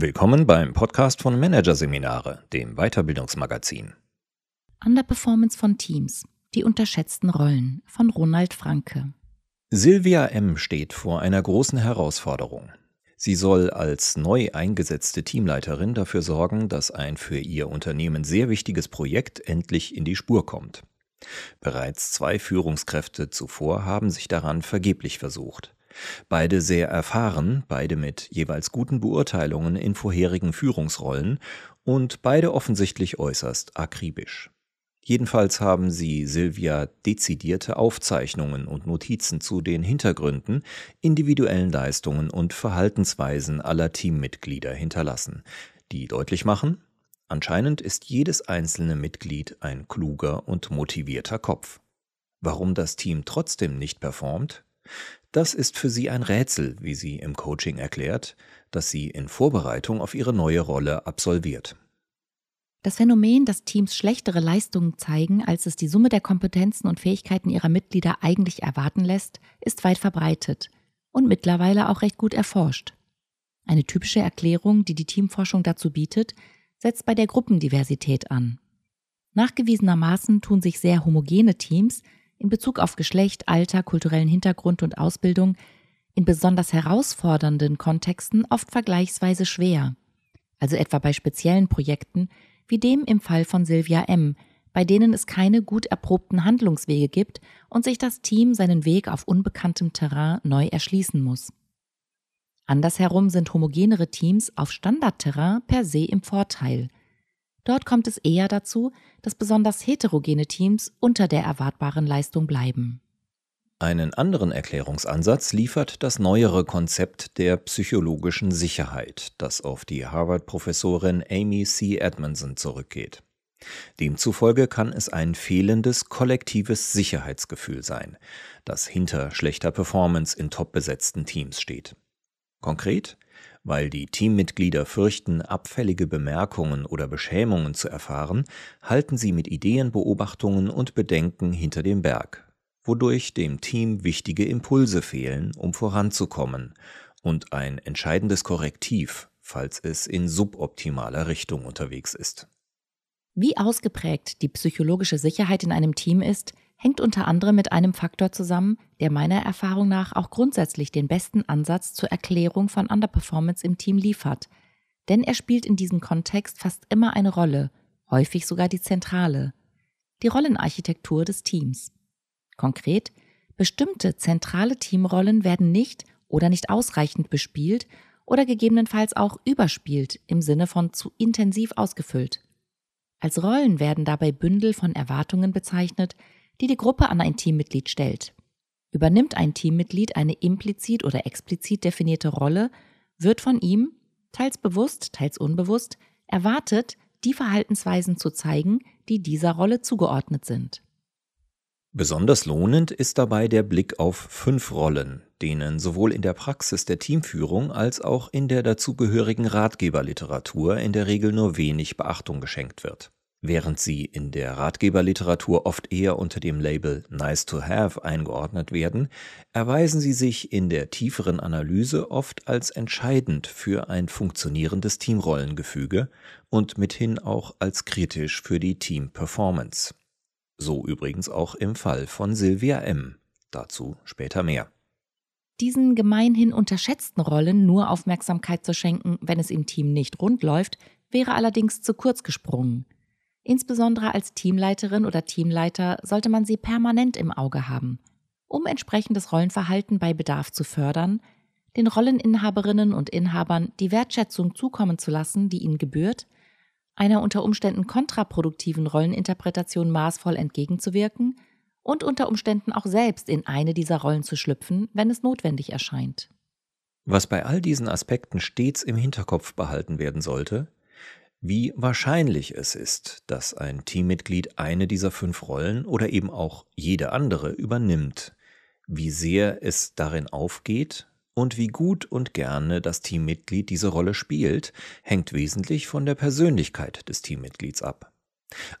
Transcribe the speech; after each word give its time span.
Willkommen 0.00 0.46
beim 0.46 0.74
Podcast 0.74 1.22
von 1.22 1.40
Managerseminare, 1.40 2.44
dem 2.52 2.76
Weiterbildungsmagazin. 2.76 3.94
Underperformance 4.86 5.58
von 5.58 5.76
Teams, 5.76 6.22
die 6.54 6.62
unterschätzten 6.62 7.30
Rollen 7.30 7.82
von 7.84 8.08
Ronald 8.08 8.54
Franke. 8.54 9.12
Silvia 9.72 10.26
M. 10.26 10.56
steht 10.56 10.92
vor 10.92 11.20
einer 11.20 11.42
großen 11.42 11.80
Herausforderung. 11.80 12.70
Sie 13.16 13.34
soll 13.34 13.70
als 13.70 14.16
neu 14.16 14.50
eingesetzte 14.52 15.24
Teamleiterin 15.24 15.94
dafür 15.94 16.22
sorgen, 16.22 16.68
dass 16.68 16.92
ein 16.92 17.16
für 17.16 17.40
ihr 17.40 17.68
Unternehmen 17.68 18.22
sehr 18.22 18.48
wichtiges 18.48 18.86
Projekt 18.86 19.48
endlich 19.48 19.96
in 19.96 20.04
die 20.04 20.14
Spur 20.14 20.46
kommt. 20.46 20.84
Bereits 21.60 22.12
zwei 22.12 22.38
Führungskräfte 22.38 23.30
zuvor 23.30 23.84
haben 23.84 24.10
sich 24.10 24.28
daran 24.28 24.62
vergeblich 24.62 25.18
versucht. 25.18 25.74
Beide 26.28 26.60
sehr 26.60 26.88
erfahren, 26.88 27.64
beide 27.68 27.96
mit 27.96 28.28
jeweils 28.30 28.72
guten 28.72 29.00
Beurteilungen 29.00 29.76
in 29.76 29.94
vorherigen 29.94 30.52
Führungsrollen 30.52 31.38
und 31.84 32.22
beide 32.22 32.52
offensichtlich 32.52 33.18
äußerst 33.18 33.76
akribisch. 33.76 34.50
Jedenfalls 35.08 35.62
haben 35.62 35.90
sie 35.90 36.26
Silvia 36.26 36.86
dezidierte 37.06 37.78
Aufzeichnungen 37.78 38.66
und 38.66 38.86
Notizen 38.86 39.40
zu 39.40 39.62
den 39.62 39.82
Hintergründen, 39.82 40.62
individuellen 41.00 41.70
Leistungen 41.70 42.28
und 42.28 42.52
Verhaltensweisen 42.52 43.62
aller 43.62 43.90
Teammitglieder 43.92 44.74
hinterlassen, 44.74 45.44
die 45.92 46.08
deutlich 46.08 46.44
machen, 46.44 46.82
anscheinend 47.28 47.80
ist 47.80 48.04
jedes 48.04 48.42
einzelne 48.48 48.96
Mitglied 48.96 49.56
ein 49.60 49.88
kluger 49.88 50.46
und 50.46 50.70
motivierter 50.70 51.38
Kopf. 51.38 51.80
Warum 52.42 52.74
das 52.74 52.96
Team 52.96 53.24
trotzdem 53.24 53.78
nicht 53.78 54.00
performt? 54.00 54.64
Das 55.32 55.54
ist 55.54 55.76
für 55.76 55.90
sie 55.90 56.08
ein 56.08 56.22
Rätsel, 56.22 56.76
wie 56.80 56.94
sie 56.94 57.16
im 57.16 57.34
Coaching 57.34 57.78
erklärt, 57.78 58.36
das 58.70 58.90
sie 58.90 59.08
in 59.08 59.28
Vorbereitung 59.28 60.00
auf 60.00 60.14
ihre 60.14 60.32
neue 60.32 60.60
Rolle 60.60 61.06
absolviert. 61.06 61.76
Das 62.82 62.96
Phänomen, 62.96 63.44
dass 63.44 63.64
Teams 63.64 63.96
schlechtere 63.96 64.40
Leistungen 64.40 64.96
zeigen, 64.98 65.44
als 65.44 65.66
es 65.66 65.76
die 65.76 65.88
Summe 65.88 66.08
der 66.08 66.20
Kompetenzen 66.20 66.86
und 66.86 67.00
Fähigkeiten 67.00 67.50
ihrer 67.50 67.68
Mitglieder 67.68 68.22
eigentlich 68.22 68.62
erwarten 68.62 69.04
lässt, 69.04 69.40
ist 69.60 69.84
weit 69.84 69.98
verbreitet 69.98 70.70
und 71.10 71.26
mittlerweile 71.26 71.88
auch 71.88 72.02
recht 72.02 72.16
gut 72.16 72.34
erforscht. 72.34 72.94
Eine 73.66 73.84
typische 73.84 74.20
Erklärung, 74.20 74.84
die 74.84 74.94
die 74.94 75.04
Teamforschung 75.04 75.62
dazu 75.62 75.90
bietet, 75.90 76.34
setzt 76.78 77.04
bei 77.04 77.14
der 77.14 77.26
Gruppendiversität 77.26 78.30
an. 78.30 78.60
Nachgewiesenermaßen 79.34 80.40
tun 80.40 80.62
sich 80.62 80.80
sehr 80.80 81.04
homogene 81.04 81.56
Teams 81.56 82.02
in 82.38 82.48
Bezug 82.48 82.78
auf 82.78 82.96
Geschlecht, 82.96 83.48
Alter, 83.48 83.82
kulturellen 83.82 84.28
Hintergrund 84.28 84.82
und 84.82 84.98
Ausbildung 84.98 85.56
in 86.14 86.24
besonders 86.24 86.72
herausfordernden 86.72 87.78
Kontexten 87.78 88.44
oft 88.50 88.70
vergleichsweise 88.70 89.46
schwer, 89.46 89.94
also 90.58 90.76
etwa 90.76 90.98
bei 90.98 91.12
speziellen 91.12 91.68
Projekten 91.68 92.28
wie 92.66 92.78
dem 92.78 93.04
im 93.04 93.20
Fall 93.20 93.44
von 93.44 93.64
Silvia 93.64 94.04
M., 94.04 94.36
bei 94.72 94.84
denen 94.84 95.14
es 95.14 95.26
keine 95.26 95.62
gut 95.62 95.86
erprobten 95.86 96.44
Handlungswege 96.44 97.08
gibt 97.08 97.40
und 97.68 97.84
sich 97.84 97.98
das 97.98 98.20
Team 98.20 98.54
seinen 98.54 98.84
Weg 98.84 99.08
auf 99.08 99.24
unbekanntem 99.24 99.92
Terrain 99.92 100.40
neu 100.44 100.66
erschließen 100.66 101.20
muss. 101.22 101.52
Andersherum 102.66 103.30
sind 103.30 103.52
homogenere 103.54 104.10
Teams 104.10 104.56
auf 104.56 104.70
Standardterrain 104.70 105.62
per 105.66 105.84
se 105.84 106.04
im 106.04 106.22
Vorteil, 106.22 106.88
Dort 107.68 107.84
kommt 107.84 108.08
es 108.08 108.16
eher 108.16 108.48
dazu, 108.48 108.92
dass 109.20 109.34
besonders 109.34 109.86
heterogene 109.86 110.46
Teams 110.46 110.90
unter 111.00 111.28
der 111.28 111.42
erwartbaren 111.42 112.06
Leistung 112.06 112.46
bleiben. 112.46 113.02
Einen 113.78 114.14
anderen 114.14 114.52
Erklärungsansatz 114.52 115.52
liefert 115.52 116.02
das 116.02 116.18
neuere 116.18 116.64
Konzept 116.64 117.36
der 117.36 117.58
psychologischen 117.58 118.52
Sicherheit, 118.52 119.34
das 119.36 119.60
auf 119.60 119.84
die 119.84 120.06
Harvard-Professorin 120.06 121.22
Amy 121.30 121.64
C. 121.64 121.98
Edmondson 121.98 122.56
zurückgeht. 122.56 123.22
Demzufolge 124.00 124.66
kann 124.66 124.90
es 124.90 125.10
ein 125.10 125.34
fehlendes 125.34 126.06
kollektives 126.06 126.92
Sicherheitsgefühl 126.92 127.82
sein, 127.82 128.16
das 128.64 128.86
hinter 128.86 129.30
schlechter 129.30 129.72
Performance 129.72 130.34
in 130.34 130.48
top 130.48 130.72
besetzten 130.72 131.26
Teams 131.26 131.60
steht. 131.60 131.96
Konkret, 132.62 133.18
weil 133.68 133.90
die 133.90 134.06
Teammitglieder 134.06 134.86
fürchten, 134.86 135.42
abfällige 135.42 136.06
Bemerkungen 136.06 136.86
oder 136.86 137.06
Beschämungen 137.06 137.74
zu 137.74 137.88
erfahren, 137.88 138.44
halten 138.82 139.18
sie 139.18 139.32
mit 139.32 139.46
Ideen, 139.46 139.92
Beobachtungen 139.92 140.70
und 140.70 140.94
Bedenken 140.94 141.52
hinter 141.52 141.82
dem 141.82 142.02
Berg, 142.02 142.50
wodurch 142.82 143.34
dem 143.34 143.60
Team 143.60 144.04
wichtige 144.04 144.46
Impulse 144.46 145.02
fehlen, 145.02 145.52
um 145.56 145.74
voranzukommen 145.74 146.74
und 147.22 147.52
ein 147.52 147.78
entscheidendes 147.78 148.42
Korrektiv, 148.42 149.28
falls 149.40 149.80
es 149.80 150.06
in 150.06 150.28
suboptimaler 150.28 151.26
Richtung 151.26 151.64
unterwegs 151.64 152.14
ist. 152.14 152.48
Wie 153.34 153.56
ausgeprägt 153.56 154.42
die 154.42 154.48
psychologische 154.48 155.18
Sicherheit 155.18 155.62
in 155.62 155.72
einem 155.72 155.94
Team 155.94 156.22
ist, 156.22 156.54
hängt 156.78 157.00
unter 157.00 157.26
anderem 157.26 157.56
mit 157.56 157.72
einem 157.72 157.92
Faktor 157.92 158.32
zusammen, 158.32 158.78
der 159.00 159.10
meiner 159.10 159.42
Erfahrung 159.44 159.88
nach 159.88 160.14
auch 160.14 160.30
grundsätzlich 160.30 160.92
den 160.92 161.08
besten 161.08 161.42
Ansatz 161.48 161.92
zur 161.92 162.10
Erklärung 162.10 162.68
von 162.68 162.86
Underperformance 162.86 163.66
im 163.66 163.76
Team 163.76 163.98
liefert. 163.98 164.48
Denn 165.08 165.24
er 165.24 165.34
spielt 165.34 165.66
in 165.66 165.76
diesem 165.76 166.00
Kontext 166.00 166.60
fast 166.60 166.86
immer 166.88 167.16
eine 167.16 167.34
Rolle, 167.34 167.72
häufig 168.10 168.46
sogar 168.46 168.68
die 168.68 168.80
zentrale. 168.80 169.52
Die 170.22 170.28
Rollenarchitektur 170.28 171.24
des 171.24 171.42
Teams. 171.42 171.92
Konkret, 172.56 173.12
bestimmte 173.56 174.16
zentrale 174.16 174.76
Teamrollen 174.76 175.42
werden 175.42 175.72
nicht 175.72 176.04
oder 176.28 176.48
nicht 176.48 176.70
ausreichend 176.70 177.28
bespielt 177.28 177.88
oder 178.24 178.46
gegebenenfalls 178.46 179.16
auch 179.16 179.38
überspielt 179.44 180.20
im 180.26 180.42
Sinne 180.42 180.66
von 180.66 180.92
zu 180.92 181.12
intensiv 181.18 181.72
ausgefüllt. 181.76 182.44
Als 183.20 183.42
Rollen 183.42 183.80
werden 183.80 184.04
dabei 184.04 184.30
Bündel 184.30 184.74
von 184.74 184.94
Erwartungen 184.94 185.50
bezeichnet, 185.52 186.14
die 186.60 186.66
die 186.66 186.76
Gruppe 186.76 187.08
an 187.08 187.20
ein 187.20 187.36
Teammitglied 187.36 187.88
stellt. 187.88 188.34
Übernimmt 188.90 189.36
ein 189.36 189.54
Teammitglied 189.54 190.16
eine 190.16 190.32
implizit 190.32 191.04
oder 191.04 191.26
explizit 191.26 191.84
definierte 191.84 192.28
Rolle, 192.28 192.70
wird 193.18 193.40
von 193.40 193.60
ihm, 193.60 193.92
teils 194.32 194.58
bewusst, 194.58 195.12
teils 195.12 195.38
unbewusst, 195.38 195.98
erwartet, 196.26 196.96
die 197.24 197.34
Verhaltensweisen 197.34 198.16
zu 198.16 198.30
zeigen, 198.30 198.80
die 199.08 199.22
dieser 199.22 199.52
Rolle 199.52 199.82
zugeordnet 199.82 200.44
sind. 200.44 200.82
Besonders 201.92 202.44
lohnend 202.46 202.90
ist 202.90 203.18
dabei 203.18 203.48
der 203.48 203.62
Blick 203.62 203.98
auf 203.98 204.16
fünf 204.16 204.72
Rollen, 204.72 205.22
denen 205.40 205.78
sowohl 205.78 206.12
in 206.12 206.22
der 206.22 206.34
Praxis 206.34 206.84
der 206.84 206.98
Teamführung 206.98 207.72
als 207.72 208.00
auch 208.00 208.28
in 208.30 208.46
der 208.46 208.62
dazugehörigen 208.62 209.46
Ratgeberliteratur 209.46 210.76
in 210.76 210.92
der 210.92 211.06
Regel 211.06 211.32
nur 211.32 211.56
wenig 211.56 211.96
Beachtung 211.96 212.40
geschenkt 212.40 212.84
wird. 212.84 213.10
Während 213.40 213.78
sie 213.78 214.04
in 214.04 214.32
der 214.32 214.58
Ratgeberliteratur 214.58 215.64
oft 215.64 215.92
eher 215.92 216.18
unter 216.18 216.40
dem 216.40 216.58
Label 216.58 217.04
Nice 217.08 217.46
to 217.46 217.62
Have 217.62 218.04
eingeordnet 218.04 218.72
werden, 218.72 219.08
erweisen 219.52 220.00
sie 220.00 220.12
sich 220.12 220.52
in 220.52 220.68
der 220.68 220.90
tieferen 220.90 221.38
Analyse 221.38 222.10
oft 222.10 222.48
als 222.48 222.70
entscheidend 222.70 223.46
für 223.46 223.88
ein 223.90 224.08
funktionierendes 224.08 224.98
Teamrollengefüge 224.98 226.10
und 226.50 226.78
mithin 226.78 227.20
auch 227.20 227.54
als 227.60 227.84
kritisch 227.84 228.42
für 228.42 228.58
die 228.58 228.76
Team-Performance. 228.80 229.94
So 230.56 230.84
übrigens 230.84 231.28
auch 231.28 231.54
im 231.54 231.76
Fall 231.76 232.08
von 232.08 232.34
Sylvia 232.34 232.80
M. 232.80 233.18
Dazu 233.52 233.96
später 234.02 234.42
mehr. 234.42 234.72
Diesen 235.60 235.94
gemeinhin 235.94 236.52
unterschätzten 236.52 237.20
Rollen 237.20 237.66
nur 237.66 237.90
Aufmerksamkeit 237.90 238.64
zu 238.64 238.74
schenken, 238.74 239.18
wenn 239.20 239.38
es 239.38 239.50
im 239.50 239.66
Team 239.66 239.92
nicht 239.92 240.20
rund 240.20 240.42
läuft, 240.42 240.76
wäre 241.10 241.34
allerdings 241.34 241.82
zu 241.82 241.94
kurz 241.94 242.24
gesprungen. 242.24 242.84
Insbesondere 243.48 244.12
als 244.12 244.34
Teamleiterin 244.34 245.06
oder 245.06 245.24
Teamleiter 245.24 245.96
sollte 246.02 246.28
man 246.28 246.44
sie 246.44 246.58
permanent 246.58 247.16
im 247.16 247.32
Auge 247.32 247.66
haben, 247.66 247.98
um 248.46 248.66
entsprechendes 248.66 249.32
Rollenverhalten 249.32 249.98
bei 249.98 250.12
Bedarf 250.12 250.52
zu 250.52 250.64
fördern, 250.64 251.22
den 251.74 251.86
Rolleninhaberinnen 251.86 252.92
und 252.92 253.08
Inhabern 253.08 253.72
die 253.80 253.90
Wertschätzung 253.90 254.54
zukommen 254.54 254.98
zu 254.98 255.10
lassen, 255.10 255.48
die 255.48 255.62
ihnen 255.62 255.78
gebührt, 255.78 256.26
einer 256.94 257.22
unter 257.22 257.42
Umständen 257.42 257.86
kontraproduktiven 257.86 258.86
Rolleninterpretation 258.86 259.90
maßvoll 259.90 260.36
entgegenzuwirken 260.36 261.40
und 261.82 262.04
unter 262.04 262.28
Umständen 262.28 262.72
auch 262.72 262.84
selbst 262.84 263.30
in 263.30 263.46
eine 263.46 263.72
dieser 263.72 263.96
Rollen 263.96 264.24
zu 264.24 264.36
schlüpfen, 264.36 264.90
wenn 264.92 265.08
es 265.08 265.22
notwendig 265.22 265.72
erscheint. 265.72 266.28
Was 267.06 267.26
bei 267.26 267.46
all 267.46 267.62
diesen 267.62 267.88
Aspekten 267.88 268.40
stets 268.40 268.82
im 268.82 268.96
Hinterkopf 268.96 269.54
behalten 269.54 269.98
werden 269.98 270.20
sollte, 270.20 270.70
wie 271.40 271.72
wahrscheinlich 271.76 272.54
es 272.56 272.74
ist, 272.74 273.22
dass 273.26 273.54
ein 273.54 273.84
Teammitglied 273.84 274.58
eine 274.58 274.86
dieser 274.86 275.10
fünf 275.10 275.46
Rollen 275.46 275.84
oder 275.86 276.10
eben 276.10 276.30
auch 276.30 276.66
jede 276.74 277.12
andere 277.12 277.50
übernimmt, 277.50 278.34
wie 278.86 279.10
sehr 279.10 279.62
es 279.62 279.94
darin 279.94 280.26
aufgeht 280.28 281.06
und 281.34 281.56
wie 281.56 281.68
gut 281.68 282.06
und 282.06 282.34
gerne 282.34 282.80
das 282.80 283.00
Teammitglied 283.00 283.70
diese 283.70 283.88
Rolle 283.88 284.14
spielt, 284.14 284.72
hängt 285.02 285.32
wesentlich 285.32 285.86
von 285.86 286.04
der 286.04 286.16
Persönlichkeit 286.16 287.08
des 287.08 287.22
Teammitglieds 287.22 287.82
ab. 287.82 288.12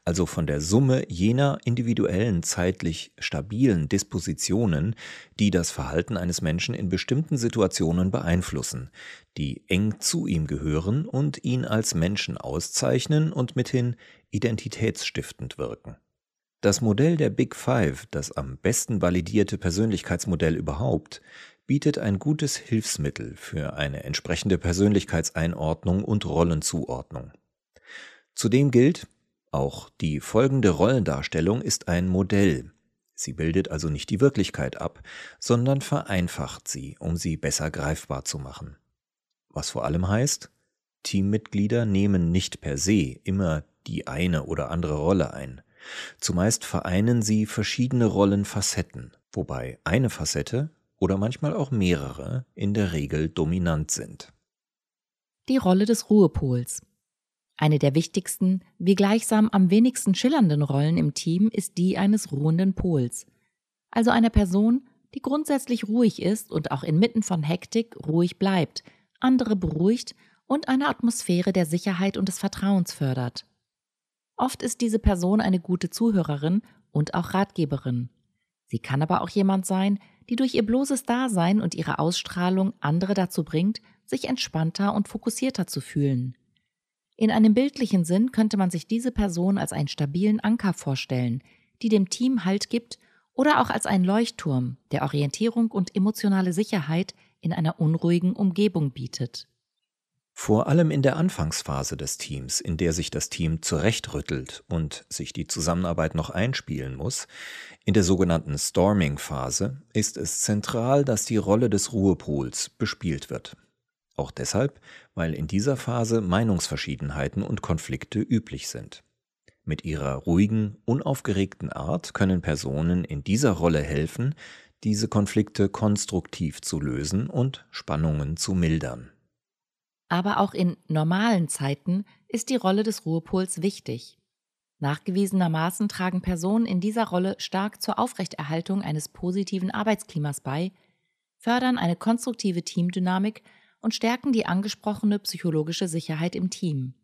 Also 0.04 0.26
von 0.26 0.46
der 0.46 0.60
Summe 0.60 1.04
jener 1.08 1.58
individuellen 1.64 2.42
zeitlich 2.42 3.12
stabilen 3.18 3.88
Dispositionen, 3.88 4.94
die 5.38 5.50
das 5.50 5.70
Verhalten 5.70 6.16
eines 6.16 6.40
Menschen 6.40 6.74
in 6.74 6.88
bestimmten 6.88 7.36
Situationen 7.36 8.10
beeinflussen, 8.10 8.90
die 9.36 9.62
eng 9.68 10.00
zu 10.00 10.26
ihm 10.26 10.46
gehören 10.46 11.04
und 11.06 11.44
ihn 11.44 11.64
als 11.64 11.94
Menschen 11.94 12.38
auszeichnen 12.38 13.32
und 13.32 13.56
mithin 13.56 13.96
identitätsstiftend 14.30 15.58
wirken. 15.58 15.96
Das 16.60 16.80
Modell 16.80 17.16
der 17.16 17.30
Big 17.30 17.54
Five, 17.54 18.06
das 18.10 18.32
am 18.32 18.58
besten 18.58 19.00
validierte 19.00 19.58
Persönlichkeitsmodell 19.58 20.56
überhaupt, 20.56 21.20
bietet 21.66 21.98
ein 21.98 22.18
gutes 22.18 22.56
Hilfsmittel 22.56 23.36
für 23.36 23.74
eine 23.74 24.02
entsprechende 24.02 24.58
Persönlichkeitseinordnung 24.58 26.02
und 26.02 26.24
Rollenzuordnung. 26.24 27.30
Zudem 28.34 28.70
gilt, 28.70 29.06
auch 29.50 29.90
die 30.00 30.20
folgende 30.20 30.70
Rollendarstellung 30.70 31.62
ist 31.62 31.88
ein 31.88 32.08
Modell. 32.08 32.72
Sie 33.14 33.32
bildet 33.32 33.70
also 33.70 33.88
nicht 33.88 34.10
die 34.10 34.20
Wirklichkeit 34.20 34.80
ab, 34.80 35.02
sondern 35.40 35.80
vereinfacht 35.80 36.68
sie, 36.68 36.96
um 37.00 37.16
sie 37.16 37.36
besser 37.36 37.70
greifbar 37.70 38.24
zu 38.24 38.38
machen. 38.38 38.76
Was 39.48 39.70
vor 39.70 39.84
allem 39.84 40.08
heißt, 40.08 40.50
Teammitglieder 41.02 41.84
nehmen 41.84 42.30
nicht 42.30 42.60
per 42.60 42.78
se 42.78 43.18
immer 43.24 43.64
die 43.86 44.06
eine 44.06 44.44
oder 44.44 44.70
andere 44.70 44.94
Rolle 44.94 45.32
ein. 45.34 45.62
Zumeist 46.20 46.64
vereinen 46.64 47.22
sie 47.22 47.46
verschiedene 47.46 48.04
Rollenfacetten, 48.04 49.16
wobei 49.32 49.78
eine 49.84 50.10
Facette 50.10 50.70
oder 50.98 51.16
manchmal 51.16 51.54
auch 51.54 51.70
mehrere 51.70 52.44
in 52.54 52.74
der 52.74 52.92
Regel 52.92 53.28
dominant 53.28 53.90
sind. 53.90 54.32
Die 55.48 55.56
Rolle 55.56 55.86
des 55.86 56.10
Ruhepols. 56.10 56.82
Eine 57.60 57.80
der 57.80 57.96
wichtigsten, 57.96 58.60
wie 58.78 58.94
gleichsam 58.94 59.48
am 59.50 59.68
wenigsten 59.68 60.14
schillernden 60.14 60.62
Rollen 60.62 60.96
im 60.96 61.12
Team 61.12 61.50
ist 61.52 61.76
die 61.76 61.98
eines 61.98 62.30
ruhenden 62.30 62.74
Pols. 62.74 63.26
Also 63.90 64.12
einer 64.12 64.30
Person, 64.30 64.86
die 65.14 65.20
grundsätzlich 65.20 65.88
ruhig 65.88 66.22
ist 66.22 66.52
und 66.52 66.70
auch 66.70 66.84
inmitten 66.84 67.24
von 67.24 67.42
Hektik 67.42 67.96
ruhig 68.06 68.38
bleibt, 68.38 68.84
andere 69.18 69.56
beruhigt 69.56 70.14
und 70.46 70.68
eine 70.68 70.88
Atmosphäre 70.88 71.52
der 71.52 71.66
Sicherheit 71.66 72.16
und 72.16 72.28
des 72.28 72.38
Vertrauens 72.38 72.92
fördert. 72.92 73.44
Oft 74.36 74.62
ist 74.62 74.80
diese 74.80 75.00
Person 75.00 75.40
eine 75.40 75.58
gute 75.58 75.90
Zuhörerin 75.90 76.62
und 76.92 77.14
auch 77.14 77.34
Ratgeberin. 77.34 78.08
Sie 78.66 78.78
kann 78.78 79.02
aber 79.02 79.20
auch 79.20 79.30
jemand 79.30 79.66
sein, 79.66 79.98
die 80.28 80.36
durch 80.36 80.54
ihr 80.54 80.64
bloßes 80.64 81.02
Dasein 81.02 81.60
und 81.60 81.74
ihre 81.74 81.98
Ausstrahlung 81.98 82.74
andere 82.78 83.14
dazu 83.14 83.42
bringt, 83.42 83.80
sich 84.04 84.28
entspannter 84.28 84.94
und 84.94 85.08
fokussierter 85.08 85.66
zu 85.66 85.80
fühlen. 85.80 86.36
In 87.20 87.32
einem 87.32 87.52
bildlichen 87.52 88.04
Sinn 88.04 88.30
könnte 88.30 88.56
man 88.56 88.70
sich 88.70 88.86
diese 88.86 89.10
Person 89.10 89.58
als 89.58 89.72
einen 89.72 89.88
stabilen 89.88 90.38
Anker 90.38 90.72
vorstellen, 90.72 91.42
die 91.82 91.88
dem 91.88 92.10
Team 92.10 92.44
Halt 92.44 92.70
gibt 92.70 93.00
oder 93.34 93.60
auch 93.60 93.70
als 93.70 93.86
einen 93.86 94.04
Leuchtturm, 94.04 94.76
der 94.92 95.02
Orientierung 95.02 95.72
und 95.72 95.96
emotionale 95.96 96.52
Sicherheit 96.52 97.16
in 97.40 97.52
einer 97.52 97.80
unruhigen 97.80 98.34
Umgebung 98.34 98.92
bietet. 98.92 99.48
Vor 100.32 100.68
allem 100.68 100.92
in 100.92 101.02
der 101.02 101.16
Anfangsphase 101.16 101.96
des 101.96 102.18
Teams, 102.18 102.60
in 102.60 102.76
der 102.76 102.92
sich 102.92 103.10
das 103.10 103.30
Team 103.30 103.62
zurechtrüttelt 103.62 104.62
und 104.68 105.04
sich 105.08 105.32
die 105.32 105.48
Zusammenarbeit 105.48 106.14
noch 106.14 106.30
einspielen 106.30 106.94
muss, 106.94 107.26
in 107.84 107.94
der 107.94 108.04
sogenannten 108.04 108.56
Storming-Phase, 108.56 109.82
ist 109.92 110.16
es 110.16 110.42
zentral, 110.42 111.04
dass 111.04 111.24
die 111.24 111.36
Rolle 111.36 111.68
des 111.68 111.92
Ruhepols 111.92 112.68
bespielt 112.70 113.28
wird. 113.28 113.56
Auch 114.18 114.32
deshalb, 114.32 114.80
weil 115.14 115.32
in 115.32 115.46
dieser 115.46 115.76
Phase 115.76 116.20
Meinungsverschiedenheiten 116.20 117.42
und 117.44 117.62
Konflikte 117.62 118.18
üblich 118.18 118.68
sind. 118.68 119.04
Mit 119.64 119.84
ihrer 119.84 120.14
ruhigen, 120.14 120.76
unaufgeregten 120.86 121.70
Art 121.70 122.14
können 122.14 122.40
Personen 122.40 123.04
in 123.04 123.22
dieser 123.22 123.52
Rolle 123.52 123.80
helfen, 123.80 124.34
diese 124.82 125.06
Konflikte 125.06 125.68
konstruktiv 125.68 126.60
zu 126.60 126.80
lösen 126.80 127.30
und 127.30 127.66
Spannungen 127.70 128.36
zu 128.36 128.54
mildern. 128.54 129.10
Aber 130.08 130.40
auch 130.40 130.52
in 130.52 130.76
normalen 130.88 131.48
Zeiten 131.48 132.04
ist 132.26 132.48
die 132.48 132.56
Rolle 132.56 132.82
des 132.82 133.06
Ruhepols 133.06 133.62
wichtig. 133.62 134.18
Nachgewiesenermaßen 134.80 135.88
tragen 135.88 136.22
Personen 136.22 136.66
in 136.66 136.80
dieser 136.80 137.06
Rolle 137.06 137.36
stark 137.38 137.82
zur 137.82 138.00
Aufrechterhaltung 138.00 138.82
eines 138.82 139.08
positiven 139.08 139.70
Arbeitsklimas 139.70 140.40
bei, 140.40 140.72
fördern 141.36 141.78
eine 141.78 141.94
konstruktive 141.94 142.62
Teamdynamik 142.64 143.42
und 143.80 143.94
stärken 143.94 144.32
die 144.32 144.46
angesprochene 144.46 145.18
psychologische 145.18 145.88
Sicherheit 145.88 146.34
im 146.34 146.50
Team. 146.50 146.94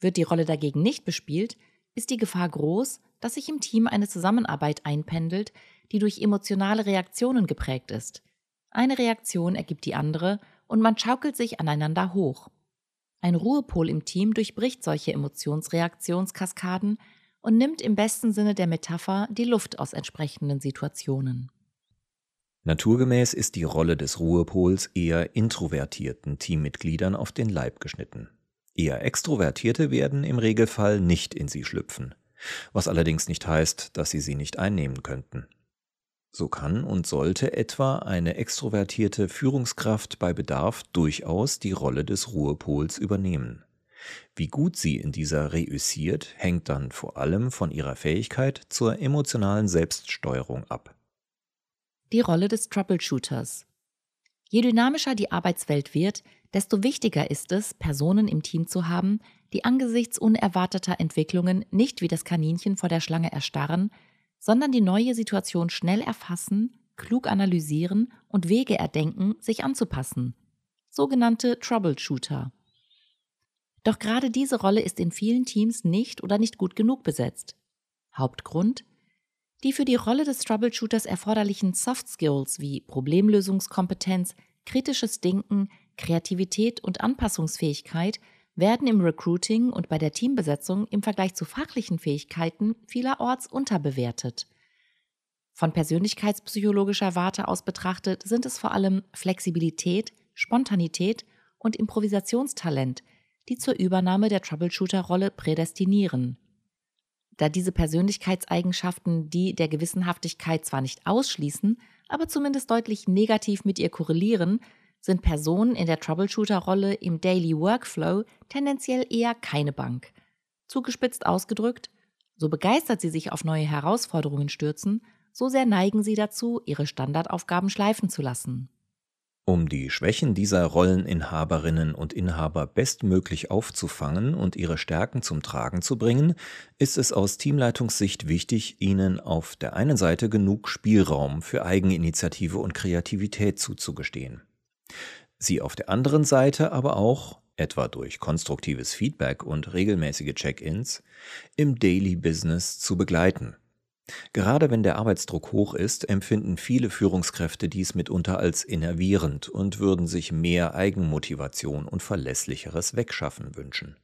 Wird 0.00 0.16
die 0.16 0.22
Rolle 0.22 0.44
dagegen 0.44 0.82
nicht 0.82 1.04
bespielt, 1.04 1.56
ist 1.94 2.10
die 2.10 2.16
Gefahr 2.16 2.48
groß, 2.48 3.00
dass 3.20 3.34
sich 3.34 3.48
im 3.48 3.60
Team 3.60 3.86
eine 3.86 4.08
Zusammenarbeit 4.08 4.86
einpendelt, 4.86 5.52
die 5.90 5.98
durch 5.98 6.20
emotionale 6.20 6.86
Reaktionen 6.86 7.46
geprägt 7.46 7.90
ist. 7.90 8.22
Eine 8.70 8.98
Reaktion 8.98 9.56
ergibt 9.56 9.84
die 9.84 9.94
andere 9.94 10.40
und 10.66 10.80
man 10.80 10.96
schaukelt 10.96 11.36
sich 11.36 11.58
aneinander 11.58 12.14
hoch. 12.14 12.48
Ein 13.20 13.34
Ruhepol 13.34 13.88
im 13.88 14.04
Team 14.04 14.34
durchbricht 14.34 14.84
solche 14.84 15.12
Emotionsreaktionskaskaden 15.12 16.98
und 17.40 17.56
nimmt 17.56 17.80
im 17.80 17.96
besten 17.96 18.32
Sinne 18.32 18.54
der 18.54 18.66
Metapher 18.66 19.26
die 19.30 19.44
Luft 19.44 19.78
aus 19.78 19.92
entsprechenden 19.92 20.60
Situationen. 20.60 21.50
Naturgemäß 22.68 23.32
ist 23.32 23.54
die 23.54 23.62
Rolle 23.62 23.96
des 23.96 24.20
Ruhepols 24.20 24.90
eher 24.92 25.34
introvertierten 25.34 26.38
Teammitgliedern 26.38 27.16
auf 27.16 27.32
den 27.32 27.48
Leib 27.48 27.80
geschnitten. 27.80 28.28
Eher 28.74 29.02
Extrovertierte 29.02 29.90
werden 29.90 30.22
im 30.22 30.38
Regelfall 30.38 31.00
nicht 31.00 31.32
in 31.32 31.48
sie 31.48 31.64
schlüpfen, 31.64 32.14
was 32.74 32.86
allerdings 32.86 33.26
nicht 33.26 33.46
heißt, 33.46 33.96
dass 33.96 34.10
sie 34.10 34.20
sie 34.20 34.34
nicht 34.34 34.58
einnehmen 34.58 35.02
könnten. 35.02 35.46
So 36.30 36.48
kann 36.48 36.84
und 36.84 37.06
sollte 37.06 37.54
etwa 37.54 38.00
eine 38.00 38.36
extrovertierte 38.36 39.30
Führungskraft 39.30 40.18
bei 40.18 40.34
Bedarf 40.34 40.82
durchaus 40.92 41.60
die 41.60 41.72
Rolle 41.72 42.04
des 42.04 42.34
Ruhepols 42.34 42.98
übernehmen. 42.98 43.64
Wie 44.36 44.48
gut 44.48 44.76
sie 44.76 44.98
in 44.98 45.10
dieser 45.10 45.54
reüssiert, 45.54 46.34
hängt 46.36 46.68
dann 46.68 46.92
vor 46.92 47.16
allem 47.16 47.50
von 47.50 47.70
ihrer 47.70 47.96
Fähigkeit 47.96 48.60
zur 48.68 48.98
emotionalen 49.00 49.68
Selbststeuerung 49.68 50.64
ab 50.68 50.97
die 52.12 52.20
Rolle 52.20 52.48
des 52.48 52.68
Troubleshooters. 52.68 53.66
Je 54.48 54.62
dynamischer 54.62 55.14
die 55.14 55.30
Arbeitswelt 55.30 55.94
wird, 55.94 56.22
desto 56.54 56.82
wichtiger 56.82 57.30
ist 57.30 57.52
es, 57.52 57.74
Personen 57.74 58.28
im 58.28 58.42
Team 58.42 58.66
zu 58.66 58.88
haben, 58.88 59.20
die 59.52 59.64
angesichts 59.64 60.18
unerwarteter 60.18 60.98
Entwicklungen 60.98 61.64
nicht 61.70 62.00
wie 62.00 62.08
das 62.08 62.24
Kaninchen 62.24 62.76
vor 62.76 62.88
der 62.88 63.00
Schlange 63.00 63.32
erstarren, 63.32 63.90
sondern 64.38 64.72
die 64.72 64.80
neue 64.80 65.14
Situation 65.14 65.68
schnell 65.70 66.00
erfassen, 66.00 66.78
klug 66.96 67.26
analysieren 67.26 68.12
und 68.28 68.48
Wege 68.48 68.78
erdenken, 68.78 69.34
sich 69.40 69.64
anzupassen. 69.64 70.34
Sogenannte 70.88 71.58
Troubleshooter. 71.58 72.52
Doch 73.84 73.98
gerade 73.98 74.30
diese 74.30 74.60
Rolle 74.60 74.80
ist 74.80 75.00
in 75.00 75.12
vielen 75.12 75.44
Teams 75.44 75.84
nicht 75.84 76.22
oder 76.22 76.38
nicht 76.38 76.58
gut 76.58 76.76
genug 76.76 77.04
besetzt. 77.04 77.56
Hauptgrund? 78.14 78.84
Die 79.64 79.72
für 79.72 79.84
die 79.84 79.96
Rolle 79.96 80.24
des 80.24 80.38
Troubleshooters 80.40 81.04
erforderlichen 81.04 81.74
Soft 81.74 82.06
Skills 82.08 82.60
wie 82.60 82.80
Problemlösungskompetenz, 82.80 84.36
kritisches 84.64 85.20
Denken, 85.20 85.68
Kreativität 85.96 86.82
und 86.84 87.00
Anpassungsfähigkeit 87.00 88.20
werden 88.54 88.86
im 88.86 89.00
Recruiting 89.00 89.70
und 89.70 89.88
bei 89.88 89.98
der 89.98 90.12
Teambesetzung 90.12 90.86
im 90.88 91.02
Vergleich 91.02 91.34
zu 91.34 91.44
fachlichen 91.44 91.98
Fähigkeiten 91.98 92.76
vielerorts 92.86 93.48
unterbewertet. 93.48 94.46
Von 95.54 95.72
persönlichkeitspsychologischer 95.72 97.16
Warte 97.16 97.48
aus 97.48 97.64
betrachtet 97.64 98.22
sind 98.22 98.46
es 98.46 98.58
vor 98.58 98.70
allem 98.70 99.02
Flexibilität, 99.12 100.12
Spontanität 100.34 101.24
und 101.58 101.74
Improvisationstalent, 101.74 103.02
die 103.48 103.58
zur 103.58 103.74
Übernahme 103.74 104.28
der 104.28 104.40
Troubleshooter-Rolle 104.40 105.32
prädestinieren 105.32 106.38
da 107.38 107.48
diese 107.48 107.72
Persönlichkeitseigenschaften 107.72 109.30
die 109.30 109.54
der 109.54 109.68
Gewissenhaftigkeit 109.68 110.66
zwar 110.66 110.82
nicht 110.82 111.06
ausschließen, 111.06 111.80
aber 112.08 112.28
zumindest 112.28 112.70
deutlich 112.70 113.08
negativ 113.08 113.64
mit 113.64 113.78
ihr 113.78 113.88
korrelieren, 113.88 114.60
sind 115.00 115.22
Personen 115.22 115.74
in 115.74 115.86
der 115.86 116.00
Troubleshooter-Rolle 116.00 116.94
im 116.94 117.20
Daily 117.20 117.56
Workflow 117.56 118.24
tendenziell 118.48 119.06
eher 119.08 119.34
keine 119.34 119.72
Bank. 119.72 120.12
Zugespitzt 120.66 121.24
ausgedrückt, 121.24 121.90
so 122.36 122.48
begeistert 122.48 123.00
sie 123.00 123.10
sich 123.10 123.32
auf 123.32 123.44
neue 123.44 123.64
Herausforderungen 123.64 124.48
stürzen, 124.48 125.02
so 125.32 125.48
sehr 125.48 125.66
neigen 125.66 126.02
sie 126.02 126.14
dazu, 126.14 126.60
ihre 126.66 126.86
Standardaufgaben 126.86 127.70
schleifen 127.70 128.08
zu 128.08 128.22
lassen. 128.22 128.68
Um 129.48 129.70
die 129.70 129.88
Schwächen 129.88 130.34
dieser 130.34 130.62
Rolleninhaberinnen 130.62 131.94
und 131.94 132.12
Inhaber 132.12 132.66
bestmöglich 132.66 133.50
aufzufangen 133.50 134.34
und 134.34 134.56
ihre 134.56 134.76
Stärken 134.76 135.22
zum 135.22 135.40
Tragen 135.40 135.80
zu 135.80 135.96
bringen, 135.96 136.34
ist 136.76 136.98
es 136.98 137.14
aus 137.14 137.38
Teamleitungssicht 137.38 138.28
wichtig, 138.28 138.76
ihnen 138.82 139.18
auf 139.18 139.56
der 139.56 139.74
einen 139.74 139.96
Seite 139.96 140.28
genug 140.28 140.68
Spielraum 140.68 141.40
für 141.40 141.64
Eigeninitiative 141.64 142.58
und 142.58 142.74
Kreativität 142.74 143.58
zuzugestehen. 143.58 144.42
Sie 145.38 145.62
auf 145.62 145.76
der 145.76 145.88
anderen 145.88 146.24
Seite 146.24 146.70
aber 146.70 146.98
auch 146.98 147.40
etwa 147.56 147.88
durch 147.88 148.20
konstruktives 148.20 148.92
Feedback 148.92 149.42
und 149.42 149.72
regelmäßige 149.72 150.34
Check-ins, 150.34 151.02
im 151.56 151.78
Daily 151.78 152.16
Business 152.16 152.80
zu 152.80 152.98
begleiten. 152.98 153.56
Gerade 154.32 154.70
wenn 154.70 154.82
der 154.82 154.96
Arbeitsdruck 154.96 155.52
hoch 155.52 155.74
ist, 155.74 156.08
empfinden 156.08 156.56
viele 156.56 156.90
Führungskräfte 156.90 157.68
dies 157.68 157.94
mitunter 157.94 158.38
als 158.38 158.64
innervierend 158.64 159.48
und 159.48 159.78
würden 159.78 160.06
sich 160.06 160.32
mehr 160.32 160.74
Eigenmotivation 160.74 161.86
und 161.86 162.02
verlässlicheres 162.02 162.96
Wegschaffen 162.96 163.56
wünschen. 163.56 163.96